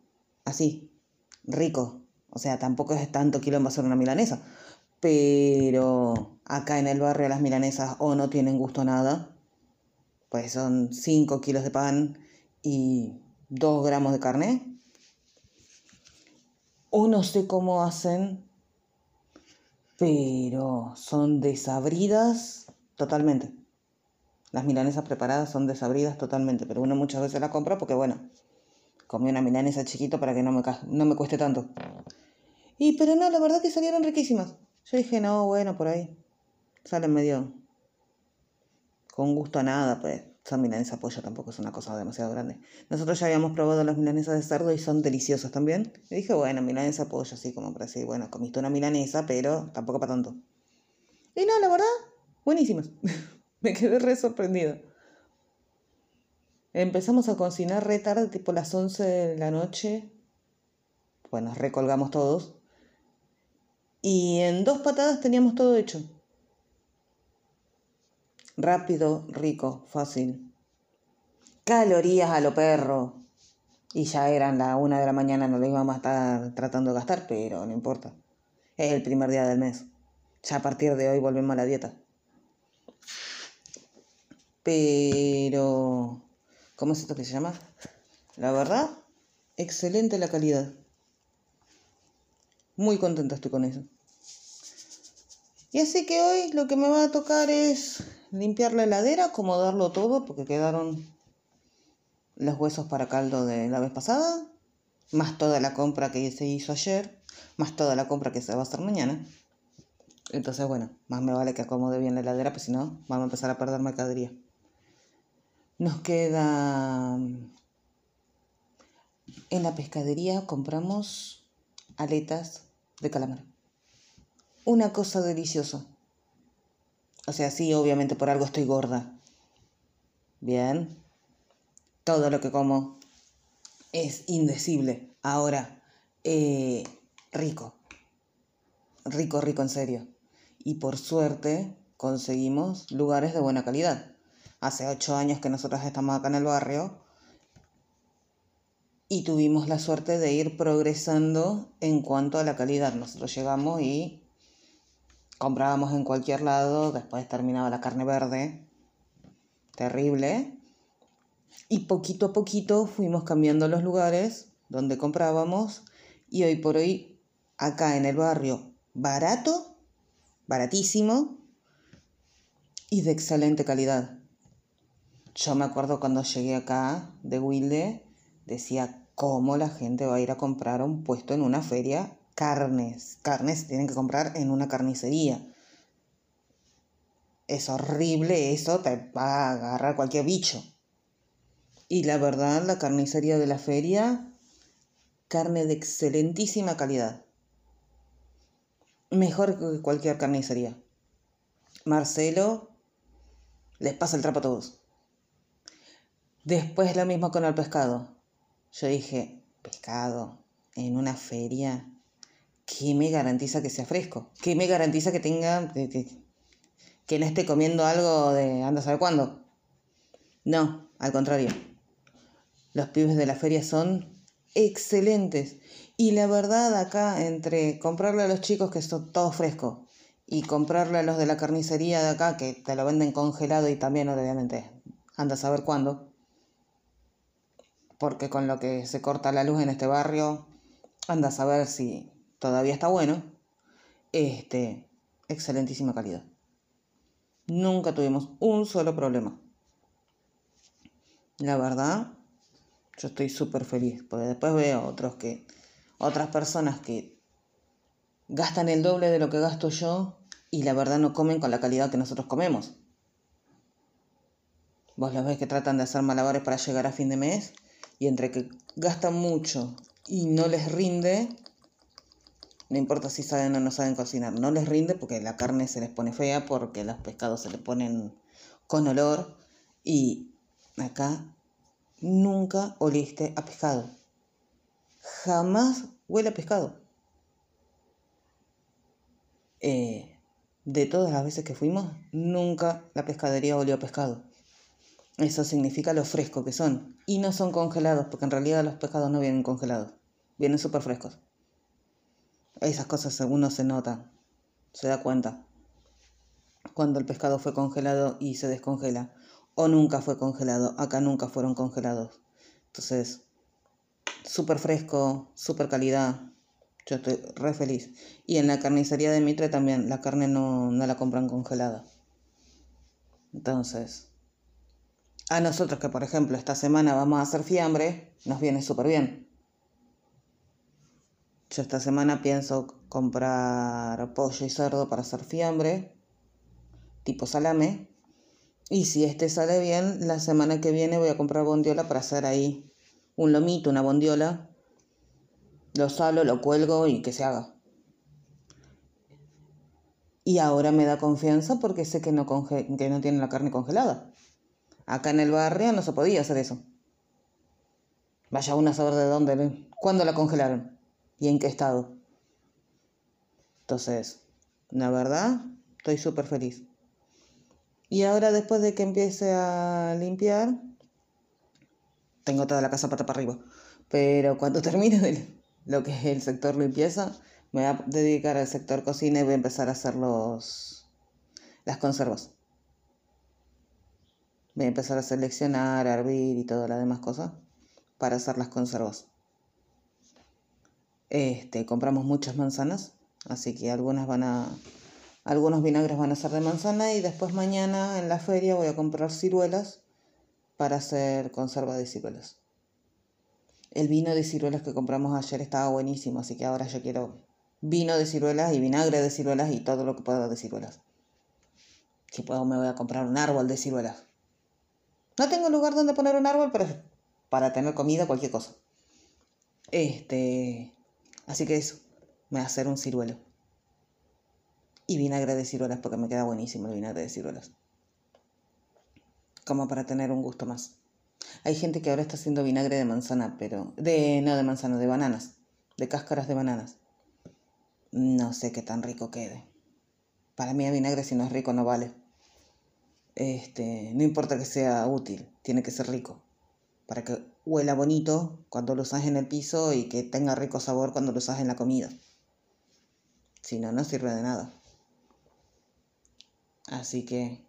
Así, 0.44 0.92
rico. 1.44 2.02
O 2.30 2.38
sea, 2.38 2.58
tampoco 2.58 2.94
es 2.94 3.10
tanto 3.10 3.40
quilombo 3.40 3.68
hacer 3.68 3.84
una 3.84 3.96
milanesa. 3.96 4.42
Pero 5.00 6.38
acá 6.44 6.78
en 6.78 6.88
el 6.88 7.00
barrio 7.00 7.28
las 7.28 7.40
milanesas 7.40 7.96
o 7.98 8.14
no 8.14 8.28
tienen 8.28 8.58
gusto 8.58 8.84
nada. 8.84 9.34
Pues 10.28 10.52
son 10.52 10.92
5 10.92 11.40
kilos 11.40 11.64
de 11.64 11.70
pan 11.70 12.18
y 12.62 13.12
2 13.48 13.86
gramos 13.86 14.12
de 14.12 14.20
carne 14.20 14.77
o 16.90 17.08
no 17.08 17.22
sé 17.22 17.46
cómo 17.46 17.82
hacen, 17.82 18.44
pero 19.96 20.92
son 20.96 21.40
desabridas 21.40 22.66
totalmente. 22.96 23.52
Las 24.50 24.64
milanesas 24.64 25.04
preparadas 25.04 25.50
son 25.50 25.66
desabridas 25.66 26.16
totalmente, 26.16 26.64
pero 26.66 26.80
uno 26.80 26.96
muchas 26.96 27.20
veces 27.20 27.40
la 27.40 27.50
compra 27.50 27.76
porque, 27.76 27.94
bueno, 27.94 28.18
comí 29.06 29.28
una 29.28 29.42
milanesa 29.42 29.84
chiquito 29.84 30.18
para 30.20 30.34
que 30.34 30.42
no 30.42 30.52
me, 30.52 30.62
no 30.86 31.04
me 31.04 31.16
cueste 31.16 31.36
tanto. 31.36 31.68
Y, 32.78 32.96
pero 32.96 33.16
no, 33.16 33.28
la 33.28 33.40
verdad 33.40 33.60
que 33.60 33.70
salieron 33.70 34.02
riquísimas. 34.02 34.54
Yo 34.86 34.96
dije, 34.96 35.20
no, 35.20 35.46
bueno, 35.46 35.76
por 35.76 35.88
ahí. 35.88 36.16
Salen 36.84 37.12
medio 37.12 37.52
con 39.14 39.34
gusto 39.34 39.58
a 39.58 39.62
nada, 39.64 40.00
pues 40.00 40.22
son 40.48 40.62
milanesa 40.62 40.98
pollo, 40.98 41.20
tampoco 41.20 41.50
es 41.50 41.58
una 41.58 41.72
cosa 41.72 41.96
demasiado 41.96 42.30
grande. 42.30 42.58
Nosotros 42.88 43.20
ya 43.20 43.26
habíamos 43.26 43.52
probado 43.52 43.84
las 43.84 43.98
milanesas 43.98 44.34
de 44.36 44.42
cerdo 44.42 44.72
y 44.72 44.78
son 44.78 45.02
deliciosas 45.02 45.50
también. 45.50 45.92
Y 46.10 46.16
dije, 46.16 46.32
bueno, 46.32 46.62
milanesa 46.62 47.08
pollo, 47.08 47.34
así 47.34 47.52
como 47.52 47.72
para 47.74 47.84
decir, 47.84 48.06
bueno, 48.06 48.30
comiste 48.30 48.58
una 48.58 48.70
milanesa, 48.70 49.26
pero 49.26 49.70
tampoco 49.74 50.00
para 50.00 50.14
tanto. 50.14 50.36
Y 51.34 51.44
no, 51.44 51.60
la 51.60 51.68
verdad, 51.68 51.86
buenísimas. 52.44 52.90
Me 53.60 53.74
quedé 53.74 53.98
re 53.98 54.16
sorprendida. 54.16 54.80
Empezamos 56.72 57.28
a 57.28 57.36
cocinar 57.36 57.86
re 57.86 57.98
tarde, 57.98 58.28
tipo 58.28 58.52
las 58.52 58.74
11 58.74 59.02
de 59.02 59.36
la 59.36 59.50
noche. 59.50 60.10
Bueno, 61.30 61.52
recolgamos 61.54 62.10
todos. 62.10 62.54
Y 64.00 64.38
en 64.38 64.64
dos 64.64 64.78
patadas 64.78 65.20
teníamos 65.20 65.54
todo 65.54 65.76
hecho 65.76 66.17
rápido, 68.58 69.24
rico, 69.28 69.86
fácil. 69.88 70.52
Calorías 71.64 72.30
a 72.30 72.40
lo 72.40 72.52
perro. 72.52 73.14
Y 73.94 74.04
ya 74.04 74.28
eran 74.28 74.58
la 74.58 74.76
una 74.76 75.00
de 75.00 75.06
la 75.06 75.14
mañana, 75.14 75.48
no 75.48 75.58
lo 75.58 75.66
íbamos 75.66 75.94
a 75.94 75.96
estar 75.96 76.54
tratando 76.54 76.90
de 76.90 76.96
gastar, 76.96 77.26
pero 77.26 77.64
no 77.64 77.72
importa. 77.72 78.12
Es 78.76 78.92
el 78.92 79.02
primer 79.02 79.30
día 79.30 79.46
del 79.46 79.58
mes. 79.58 79.86
Ya 80.42 80.56
a 80.56 80.62
partir 80.62 80.94
de 80.96 81.08
hoy 81.08 81.20
volvemos 81.20 81.52
a 81.52 81.56
la 81.56 81.64
dieta. 81.64 81.94
Pero... 84.62 86.22
¿Cómo 86.76 86.92
es 86.92 87.00
esto 87.00 87.16
que 87.16 87.24
se 87.24 87.32
llama? 87.32 87.54
La 88.36 88.52
verdad, 88.52 88.90
excelente 89.56 90.18
la 90.18 90.28
calidad. 90.28 90.72
Muy 92.76 92.98
contenta 92.98 93.34
estoy 93.34 93.50
con 93.50 93.64
eso. 93.64 93.84
Y 95.78 95.82
así 95.82 96.06
que 96.06 96.20
hoy 96.20 96.50
lo 96.54 96.66
que 96.66 96.74
me 96.74 96.88
va 96.88 97.04
a 97.04 97.12
tocar 97.12 97.50
es 97.50 98.02
limpiar 98.32 98.72
la 98.72 98.82
heladera, 98.82 99.26
acomodarlo 99.26 99.92
todo 99.92 100.24
porque 100.24 100.44
quedaron 100.44 101.06
los 102.34 102.58
huesos 102.58 102.88
para 102.88 103.06
caldo 103.06 103.46
de 103.46 103.68
la 103.68 103.78
vez 103.78 103.92
pasada, 103.92 104.44
más 105.12 105.38
toda 105.38 105.60
la 105.60 105.74
compra 105.74 106.10
que 106.10 106.32
se 106.32 106.46
hizo 106.46 106.72
ayer, 106.72 107.22
más 107.56 107.76
toda 107.76 107.94
la 107.94 108.08
compra 108.08 108.32
que 108.32 108.42
se 108.42 108.54
va 108.54 108.58
a 108.58 108.62
hacer 108.62 108.80
mañana. 108.80 109.24
Entonces, 110.32 110.66
bueno, 110.66 110.90
más 111.06 111.22
me 111.22 111.32
vale 111.32 111.54
que 111.54 111.62
acomode 111.62 112.00
bien 112.00 112.16
la 112.16 112.22
heladera, 112.22 112.50
pues 112.50 112.64
si 112.64 112.72
no, 112.72 112.98
vamos 113.06 113.22
a 113.22 113.24
empezar 113.26 113.48
a 113.48 113.56
perder 113.56 113.80
mercadería. 113.80 114.32
Nos 115.78 116.00
queda... 116.00 117.20
En 119.50 119.62
la 119.62 119.76
pescadería 119.76 120.44
compramos 120.44 121.46
aletas 121.96 122.64
de 123.00 123.10
calamar. 123.10 123.57
Una 124.64 124.92
cosa 124.92 125.20
deliciosa. 125.20 125.86
O 127.26 127.32
sea, 127.32 127.50
sí, 127.50 127.74
obviamente 127.74 128.16
por 128.16 128.30
algo 128.30 128.44
estoy 128.44 128.64
gorda. 128.64 129.18
Bien. 130.40 130.96
Todo 132.04 132.30
lo 132.30 132.40
que 132.40 132.50
como 132.50 132.98
es 133.92 134.24
indecible. 134.28 135.14
Ahora, 135.22 135.82
eh, 136.24 136.84
rico. 137.32 137.74
Rico, 139.04 139.40
rico 139.40 139.62
en 139.62 139.68
serio. 139.68 140.06
Y 140.64 140.74
por 140.74 140.96
suerte 140.96 141.76
conseguimos 141.96 142.90
lugares 142.90 143.34
de 143.34 143.40
buena 143.40 143.64
calidad. 143.64 144.12
Hace 144.60 144.86
ocho 144.86 145.16
años 145.16 145.40
que 145.40 145.50
nosotros 145.50 145.82
estamos 145.84 146.16
acá 146.16 146.28
en 146.28 146.36
el 146.36 146.44
barrio 146.44 146.98
y 149.08 149.24
tuvimos 149.24 149.68
la 149.68 149.78
suerte 149.78 150.18
de 150.18 150.32
ir 150.32 150.56
progresando 150.56 151.72
en 151.80 152.02
cuanto 152.02 152.38
a 152.38 152.44
la 152.44 152.56
calidad. 152.56 152.92
Nosotros 152.94 153.34
llegamos 153.34 153.80
y 153.80 154.27
comprábamos 155.38 155.94
en 155.94 156.04
cualquier 156.04 156.42
lado, 156.42 156.92
después 156.92 157.28
terminaba 157.28 157.70
la 157.70 157.80
carne 157.80 158.04
verde, 158.04 158.68
terrible. 159.76 160.58
Y 161.68 161.80
poquito 161.80 162.26
a 162.26 162.32
poquito 162.32 162.86
fuimos 162.86 163.24
cambiando 163.24 163.68
los 163.68 163.82
lugares 163.82 164.48
donde 164.68 164.98
comprábamos 164.98 165.82
y 166.28 166.44
hoy 166.44 166.56
por 166.56 166.76
hoy 166.76 167.18
acá 167.56 167.96
en 167.96 168.04
el 168.04 168.16
barrio 168.16 168.72
barato, 168.94 169.76
baratísimo 170.46 171.38
y 172.90 173.02
de 173.02 173.12
excelente 173.12 173.64
calidad. 173.64 174.18
Yo 175.34 175.54
me 175.54 175.64
acuerdo 175.64 176.00
cuando 176.00 176.22
llegué 176.22 176.56
acá 176.56 177.12
de 177.22 177.38
Wilde, 177.38 178.04
decía, 178.44 179.06
¿cómo 179.14 179.56
la 179.56 179.68
gente 179.68 180.06
va 180.06 180.16
a 180.16 180.20
ir 180.20 180.32
a 180.32 180.36
comprar 180.36 180.82
un 180.82 181.04
puesto 181.04 181.32
en 181.32 181.42
una 181.42 181.62
feria? 181.62 182.17
Carnes, 182.38 183.18
carnes 183.22 183.66
tienen 183.66 183.88
que 183.88 183.94
comprar 183.94 184.36
en 184.36 184.52
una 184.52 184.68
carnicería. 184.68 185.44
Es 187.48 187.68
horrible 187.68 188.52
eso, 188.52 188.78
te 188.78 189.10
va 189.10 189.48
a 189.48 189.52
agarrar 189.54 189.96
cualquier 189.96 190.24
bicho. 190.24 190.62
Y 191.88 192.04
la 192.04 192.16
verdad, 192.16 192.62
la 192.64 192.78
carnicería 192.78 193.38
de 193.38 193.48
la 193.48 193.58
feria, 193.58 194.32
carne 195.26 195.66
de 195.66 195.72
excelentísima 195.72 196.76
calidad. 196.76 197.24
Mejor 199.10 199.58
que 199.58 199.82
cualquier 199.82 200.16
carnicería. 200.16 200.80
Marcelo 201.86 202.70
les 203.80 203.94
pasa 203.94 204.14
el 204.14 204.22
trapo 204.22 204.38
a 204.38 204.42
todos. 204.42 204.78
Después 206.44 206.94
lo 206.94 207.04
mismo 207.04 207.32
con 207.32 207.44
el 207.44 207.56
pescado. 207.56 208.14
Yo 208.70 208.86
dije, 208.86 209.42
pescado 209.60 210.38
en 210.76 210.96
una 210.96 211.16
feria, 211.16 211.92
¿qué 212.68 212.94
me 212.94 213.10
garantiza 213.10 213.62
que 213.62 213.70
sea 213.70 213.86
fresco? 213.86 214.30
¿Qué 214.42 214.54
me 214.54 214.66
garantiza 214.66 215.10
que 215.10 215.20
tenga, 215.20 215.72
que, 215.72 217.18
no 217.18 217.26
esté 217.26 217.46
comiendo 217.46 217.86
algo 217.86 218.32
de 218.32 218.62
anda 218.62 218.80
a 218.80 218.84
saber 218.84 218.98
cuándo? 218.98 219.40
No, 220.44 220.88
al 220.98 221.12
contrario. 221.12 221.50
Los 222.74 222.88
pibes 222.90 223.16
de 223.16 223.26
la 223.26 223.34
feria 223.34 223.62
son 223.62 224.22
excelentes. 224.54 225.56
Y 225.96 226.12
la 226.12 226.26
verdad 226.26 226.74
acá, 226.78 227.26
entre 227.26 227.78
comprarle 227.78 228.22
a 228.22 228.28
los 228.28 228.40
chicos 228.40 228.70
que 228.70 228.82
son 228.82 229.10
todos 229.12 229.34
frescos 229.34 229.78
y 230.26 230.42
comprarle 230.42 230.98
a 230.98 231.02
los 231.02 231.16
de 231.16 231.26
la 231.26 231.38
carnicería 231.38 232.02
de 232.02 232.10
acá 232.10 232.36
que 232.36 232.52
te 232.52 232.76
lo 232.76 232.84
venden 232.84 233.12
congelado 233.12 233.68
y 233.68 233.76
también 233.76 234.08
obviamente 234.10 234.70
anda 235.16 235.34
a 235.34 235.38
saber 235.38 235.64
cuándo, 235.64 236.12
porque 237.98 238.28
con 238.28 238.46
lo 238.46 238.60
que 238.60 238.86
se 238.86 239.00
corta 239.00 239.32
la 239.32 239.42
luz 239.42 239.60
en 239.62 239.70
este 239.70 239.86
barrio, 239.86 240.46
anda 241.08 241.28
a 241.28 241.32
saber 241.32 241.66
si 241.66 242.12
todavía 242.38 242.74
está 242.74 242.88
bueno. 242.88 243.22
Este, 244.12 244.88
excelentísima 245.28 245.94
calidad. 245.94 246.24
Nunca 247.46 247.94
tuvimos 247.94 248.30
un 248.40 248.66
solo 248.66 248.94
problema. 248.94 249.40
La 251.38 251.56
verdad, 251.56 252.12
yo 252.98 253.08
estoy 253.08 253.28
súper 253.28 253.64
feliz, 253.64 254.02
porque 254.08 254.26
después 254.26 254.54
veo 254.54 254.84
otros 254.84 255.16
que, 255.16 255.46
otras 255.98 256.28
personas 256.28 256.80
que 256.80 257.16
gastan 258.28 258.68
el 258.68 258.82
doble 258.82 259.10
de 259.10 259.18
lo 259.18 259.30
que 259.30 259.40
gasto 259.40 259.68
yo 259.68 260.18
y 260.50 260.62
la 260.62 260.72
verdad 260.72 260.98
no 260.98 261.12
comen 261.12 261.40
con 261.40 261.50
la 261.50 261.60
calidad 261.60 261.90
que 261.90 261.96
nosotros 261.96 262.26
comemos. 262.26 262.74
Vos 264.96 265.14
los 265.14 265.24
ves 265.24 265.38
que 265.38 265.46
tratan 265.46 265.76
de 265.76 265.84
hacer 265.84 266.02
malabares 266.02 266.42
para 266.42 266.56
llegar 266.56 266.86
a 266.86 266.92
fin 266.92 267.08
de 267.08 267.16
mes 267.16 267.52
y 267.98 268.08
entre 268.08 268.30
que 268.30 268.48
gastan 268.76 269.14
mucho 269.14 269.76
y 270.06 270.26
no 270.26 270.48
les 270.48 270.72
rinde, 270.72 271.28
no 272.68 272.78
importa 272.78 273.08
si 273.08 273.22
saben 273.22 273.56
o 273.56 273.60
no 273.60 273.70
saben 273.70 273.94
cocinar, 273.94 274.32
no 274.32 274.50
les 274.50 274.68
rinde 274.68 274.94
porque 274.94 275.20
la 275.20 275.36
carne 275.36 275.68
se 275.68 275.80
les 275.80 275.88
pone 275.88 276.12
fea, 276.12 276.46
porque 276.46 276.84
los 276.84 276.96
pescados 276.96 277.42
se 277.42 277.50
les 277.50 277.60
ponen 277.60 278.14
con 278.66 278.86
olor 278.86 279.36
y 279.84 280.34
acá 280.76 281.34
nunca 282.00 282.76
oliste 282.78 283.32
a 283.36 283.44
pescado. 283.44 283.90
Jamás 285.24 285.84
huele 286.08 286.28
a 286.28 286.34
pescado. 286.34 286.80
Eh, 289.60 290.18
de 290.64 290.86
todas 290.86 291.12
las 291.12 291.24
veces 291.24 291.44
que 291.44 291.54
fuimos, 291.54 291.90
nunca 292.12 292.84
la 292.94 293.06
pescadería 293.06 293.56
olió 293.56 293.76
a 293.76 293.78
pescado. 293.78 294.22
Eso 295.16 295.42
significa 295.42 295.94
lo 295.94 296.04
fresco 296.04 296.44
que 296.44 296.52
son. 296.52 296.96
Y 297.06 297.18
no 297.18 297.32
son 297.32 297.50
congelados, 297.50 298.06
porque 298.10 298.26
en 298.26 298.30
realidad 298.30 298.62
los 298.62 298.74
pescados 298.74 299.10
no 299.10 299.20
vienen 299.20 299.42
congelados. 299.42 299.94
Vienen 300.36 300.58
súper 300.58 300.82
frescos. 300.82 301.18
Esas 302.60 302.86
cosas 302.86 303.20
uno 303.20 303.50
se 303.50 303.64
nota, 303.64 304.10
se 304.72 304.88
da 304.88 305.02
cuenta. 305.02 305.44
Cuando 306.74 306.98
el 306.98 307.06
pescado 307.06 307.38
fue 307.38 307.54
congelado 307.54 308.16
y 308.20 308.34
se 308.34 308.48
descongela. 308.48 309.14
O 309.54 309.68
nunca 309.68 310.00
fue 310.00 310.18
congelado. 310.18 310.74
Acá 310.78 311.00
nunca 311.00 311.28
fueron 311.28 311.54
congelados. 311.54 312.20
Entonces, 312.66 313.22
súper 314.24 314.58
fresco, 314.58 315.30
súper 315.34 315.68
calidad. 315.68 316.20
Yo 316.86 316.96
estoy 316.96 317.20
re 317.34 317.54
feliz. 317.54 317.90
Y 318.26 318.38
en 318.38 318.46
la 318.46 318.58
carnicería 318.60 319.10
de 319.10 319.20
Mitre 319.20 319.48
también, 319.48 319.88
la 319.88 320.00
carne 320.00 320.28
no, 320.28 320.70
no 320.70 320.86
la 320.86 320.96
compran 320.96 321.28
congelada. 321.28 321.84
Entonces, 323.32 324.08
a 325.30 325.40
nosotros 325.40 325.78
que, 325.78 325.90
por 325.90 326.02
ejemplo, 326.02 326.36
esta 326.36 326.54
semana 326.54 326.94
vamos 326.94 327.18
a 327.18 327.22
hacer 327.22 327.42
fiambre, 327.42 328.14
nos 328.24 328.40
viene 328.40 328.62
súper 328.62 328.86
bien. 328.86 329.27
Yo 331.50 331.62
esta 331.62 331.80
semana 331.80 332.20
pienso 332.20 332.66
comprar 332.90 334.12
pollo 334.12 334.44
y 334.44 334.50
cerdo 334.50 334.90
para 334.90 335.00
hacer 335.00 335.24
fiambre, 335.24 335.96
tipo 337.04 337.26
salame. 337.26 337.88
Y 338.68 338.84
si 338.84 339.04
este 339.04 339.30
sale 339.30 339.58
bien, 339.58 340.06
la 340.06 340.20
semana 340.20 340.60
que 340.60 340.72
viene 340.72 340.98
voy 340.98 341.08
a 341.08 341.16
comprar 341.16 341.44
bondiola 341.44 341.88
para 341.88 342.00
hacer 342.00 342.26
ahí 342.26 342.70
un 343.16 343.32
lomito, 343.32 343.70
una 343.70 343.80
bondiola. 343.80 344.50
Lo 345.72 345.88
salo, 345.88 346.22
lo 346.24 346.42
cuelgo 346.42 346.86
y 346.86 347.00
que 347.00 347.14
se 347.14 347.24
haga. 347.24 347.54
Y 350.24 350.40
ahora 350.40 350.70
me 350.70 350.84
da 350.84 350.98
confianza 350.98 351.58
porque 351.60 351.86
sé 351.86 352.02
que 352.02 352.12
no, 352.12 352.26
que 352.46 352.90
no 352.90 353.00
tiene 353.00 353.18
la 353.18 353.30
carne 353.30 353.50
congelada. 353.50 354.12
Acá 354.84 355.10
en 355.10 355.20
el 355.20 355.30
barrio 355.30 355.72
no 355.72 355.80
se 355.80 355.94
podía 355.94 356.20
hacer 356.20 356.36
eso. 356.36 356.62
Vaya 358.30 358.54
uno 358.54 358.68
a 358.68 358.74
saber 358.74 358.92
de 358.92 359.06
dónde, 359.06 359.66
cuándo 359.80 360.04
la 360.04 360.12
congelaron 360.12 360.77
y 361.18 361.28
en 361.28 361.38
qué 361.38 361.46
estado. 361.46 361.96
Entonces, 363.62 364.20
la 364.70 364.90
verdad, 364.90 365.40
estoy 365.78 365.98
súper 365.98 366.26
feliz. 366.26 366.62
Y 367.88 368.02
ahora 368.02 368.32
después 368.32 368.60
de 368.60 368.74
que 368.74 368.82
empiece 368.82 369.32
a 369.32 369.96
limpiar, 369.98 370.60
tengo 372.24 372.46
toda 372.46 372.60
la 372.60 372.70
casa 372.70 372.88
pata 372.88 373.06
para 373.06 373.18
arriba. 373.20 373.38
Pero 373.88 374.36
cuando 374.36 374.62
termine 374.68 375.26
lo 375.64 375.82
que 375.82 375.92
es 375.92 376.04
el 376.04 376.22
sector 376.22 376.56
limpieza, 376.56 377.12
me 377.52 377.62
voy 377.62 377.70
a 377.70 377.84
dedicar 377.86 378.36
al 378.36 378.46
sector 378.46 378.82
cocina 378.82 379.20
y 379.20 379.22
voy 379.22 379.32
a 379.32 379.36
empezar 379.36 379.68
a 379.68 379.72
hacer 379.72 379.94
los, 379.94 380.86
las 381.64 381.78
conservas. 381.78 382.30
Voy 384.54 384.66
a 384.66 384.68
empezar 384.68 384.98
a 384.98 385.02
seleccionar, 385.02 385.86
a 385.86 385.94
hervir 385.94 386.36
y 386.36 386.44
todas 386.44 386.68
las 386.68 386.80
demás 386.80 386.98
cosas 386.98 387.32
para 387.96 388.16
hacer 388.16 388.36
las 388.36 388.48
conservas. 388.48 389.06
Este, 391.10 391.64
compramos 391.64 392.04
muchas 392.04 392.36
manzanas, 392.36 392.92
así 393.26 393.54
que 393.54 393.70
algunas 393.70 394.06
van 394.06 394.22
a 394.22 394.48
algunos 395.24 395.62
vinagres 395.62 395.98
van 395.98 396.12
a 396.12 396.16
ser 396.16 396.30
de 396.30 396.40
manzana 396.40 396.94
y 396.94 397.02
después 397.02 397.34
mañana 397.34 397.98
en 397.98 398.08
la 398.08 398.18
feria 398.18 398.54
voy 398.54 398.66
a 398.66 398.76
comprar 398.76 399.10
ciruelas 399.10 399.80
para 400.56 400.76
hacer 400.76 401.30
conserva 401.30 401.76
de 401.76 401.86
ciruelas. 401.86 402.38
El 403.72 403.88
vino 403.88 404.14
de 404.14 404.24
ciruelas 404.24 404.62
que 404.62 404.72
compramos 404.72 405.16
ayer 405.16 405.42
estaba 405.42 405.68
buenísimo, 405.68 406.20
así 406.20 406.36
que 406.36 406.46
ahora 406.46 406.66
yo 406.66 406.80
quiero 406.80 407.18
vino 407.60 407.96
de 407.98 408.06
ciruelas 408.06 408.54
y 408.54 408.60
vinagre 408.60 409.02
de 409.02 409.10
ciruelas 409.10 409.52
y 409.52 409.60
todo 409.60 409.84
lo 409.84 409.96
que 409.96 410.02
pueda 410.02 410.28
de 410.28 410.36
ciruelas. 410.36 410.80
Si 412.10 412.22
puedo 412.22 412.44
me 412.44 412.56
voy 412.56 412.66
a 412.66 412.74
comprar 412.74 413.06
un 413.06 413.18
árbol 413.18 413.48
de 413.48 413.56
ciruelas. 413.56 414.04
No 415.18 415.28
tengo 415.28 415.50
lugar 415.50 415.74
donde 415.74 415.94
poner 415.94 416.16
un 416.16 416.26
árbol, 416.26 416.50
pero 416.52 416.66
para 417.28 417.52
tener 417.52 417.74
comida, 417.74 418.06
cualquier 418.06 418.30
cosa. 418.30 418.54
Este. 419.70 420.72
Así 421.28 421.46
que 421.46 421.56
eso. 421.56 421.76
Me 422.30 422.40
voy 422.40 422.44
a 422.44 422.46
hacer 422.46 422.66
un 422.66 422.78
ciruelo. 422.78 423.16
Y 424.86 424.96
vinagre 424.96 425.34
de 425.34 425.44
ciruelas, 425.44 425.78
porque 425.80 425.98
me 425.98 426.08
queda 426.08 426.24
buenísimo 426.24 426.66
el 426.68 426.74
vinagre 426.74 427.02
de 427.02 427.08
ciruelas. 427.10 427.52
Como 429.44 429.68
para 429.68 429.84
tener 429.84 430.10
un 430.10 430.22
gusto 430.22 430.46
más. 430.46 430.72
Hay 431.44 431.54
gente 431.54 431.82
que 431.82 431.90
ahora 431.90 432.02
está 432.02 432.16
haciendo 432.16 432.42
vinagre 432.42 432.76
de 432.76 432.84
manzana, 432.84 433.36
pero. 433.38 433.74
De. 433.76 434.20
no 434.22 434.36
de 434.36 434.42
manzana, 434.42 434.78
de 434.78 434.86
bananas. 434.86 435.34
De 435.76 435.86
cáscaras 435.88 436.26
de 436.26 436.34
bananas. 436.34 436.76
No 437.92 438.32
sé 438.32 438.50
qué 438.50 438.62
tan 438.62 438.82
rico 438.82 439.10
quede. 439.10 439.44
Para 440.34 440.54
mí 440.54 440.64
el 440.64 440.72
vinagre 440.72 441.04
si 441.04 441.14
no 441.14 441.24
es 441.24 441.32
rico 441.32 441.52
no 441.52 441.64
vale. 441.64 441.92
Este, 443.14 443.92
no 443.94 444.02
importa 444.02 444.38
que 444.38 444.44
sea 444.44 444.86
útil, 444.86 445.28
tiene 445.42 445.62
que 445.62 445.72
ser 445.72 445.88
rico. 445.88 446.22
Para 446.86 447.04
que 447.04 447.22
huela 447.48 447.74
bonito 447.74 448.44
cuando 448.50 448.74
lo 448.74 448.82
usas 448.82 449.06
en 449.06 449.16
el 449.16 449.26
piso 449.26 449.72
y 449.72 449.88
que 449.88 450.02
tenga 450.02 450.34
rico 450.34 450.60
sabor 450.60 450.92
cuando 450.92 451.12
lo 451.12 451.18
usas 451.18 451.40
en 451.40 451.48
la 451.48 451.56
comida. 451.56 451.88
Si 453.40 453.58
no, 453.58 453.72
no 453.72 453.84
sirve 453.84 454.14
de 454.14 454.22
nada. 454.22 454.52
Así 456.66 457.04
que... 457.04 457.42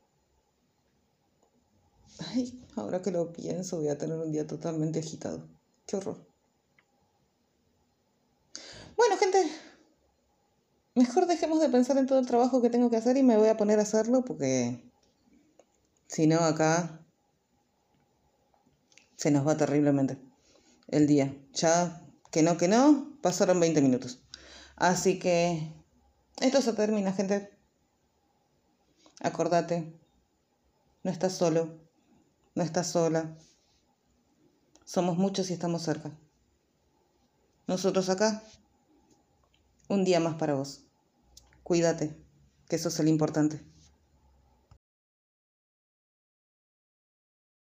Ay, 2.32 2.66
ahora 2.76 3.02
que 3.02 3.12
lo 3.12 3.32
pienso, 3.34 3.78
voy 3.78 3.90
a 3.90 3.98
tener 3.98 4.18
un 4.18 4.32
día 4.32 4.48
totalmente 4.48 5.00
agitado. 5.00 5.48
Qué 5.86 5.98
horror. 5.98 6.18
Bueno, 8.96 9.18
gente, 9.18 9.50
mejor 10.96 11.28
dejemos 11.28 11.60
de 11.60 11.70
pensar 11.70 11.98
en 11.98 12.08
todo 12.08 12.20
el 12.20 12.26
trabajo 12.26 12.62
que 12.62 12.70
tengo 12.70 12.90
que 12.90 12.98
hacer 12.98 13.18
y 13.18 13.24
me 13.24 13.38
voy 13.38 13.50
a 13.50 13.58
poner 13.58 13.80
a 13.80 13.84
hacerlo 13.84 14.24
porque 14.24 14.90
si 16.08 16.28
no, 16.28 16.40
acá 16.40 17.06
se 19.20 19.32
nos 19.32 19.46
va 19.46 19.58
terriblemente 19.58 20.18
el 20.88 21.06
día. 21.06 21.36
Ya 21.54 22.02
que 22.32 22.42
no, 22.42 22.56
que 22.56 22.70
no, 22.70 23.18
pasaron 23.22 23.60
20 23.60 23.82
minutos. 23.82 24.24
Así 24.78 25.20
que 25.20 25.74
esto 26.40 26.62
se 26.62 26.72
termina, 26.72 27.12
gente. 27.12 27.52
Acordate, 29.20 29.94
no 31.04 31.12
estás 31.12 31.34
solo, 31.34 31.82
no 32.56 32.64
estás 32.64 32.88
sola. 32.88 33.38
Somos 34.86 35.18
muchos 35.18 35.50
y 35.50 35.54
estamos 35.54 35.84
cerca. 35.84 36.18
Nosotros 37.68 38.10
acá, 38.10 38.42
un 39.90 40.06
día 40.06 40.22
más 40.22 40.36
para 40.36 40.54
vos. 40.54 40.86
Cuídate, 41.64 42.16
que 42.70 42.78
eso 42.78 42.88
es 42.88 42.98
el 43.02 43.10
importante. 43.10 43.62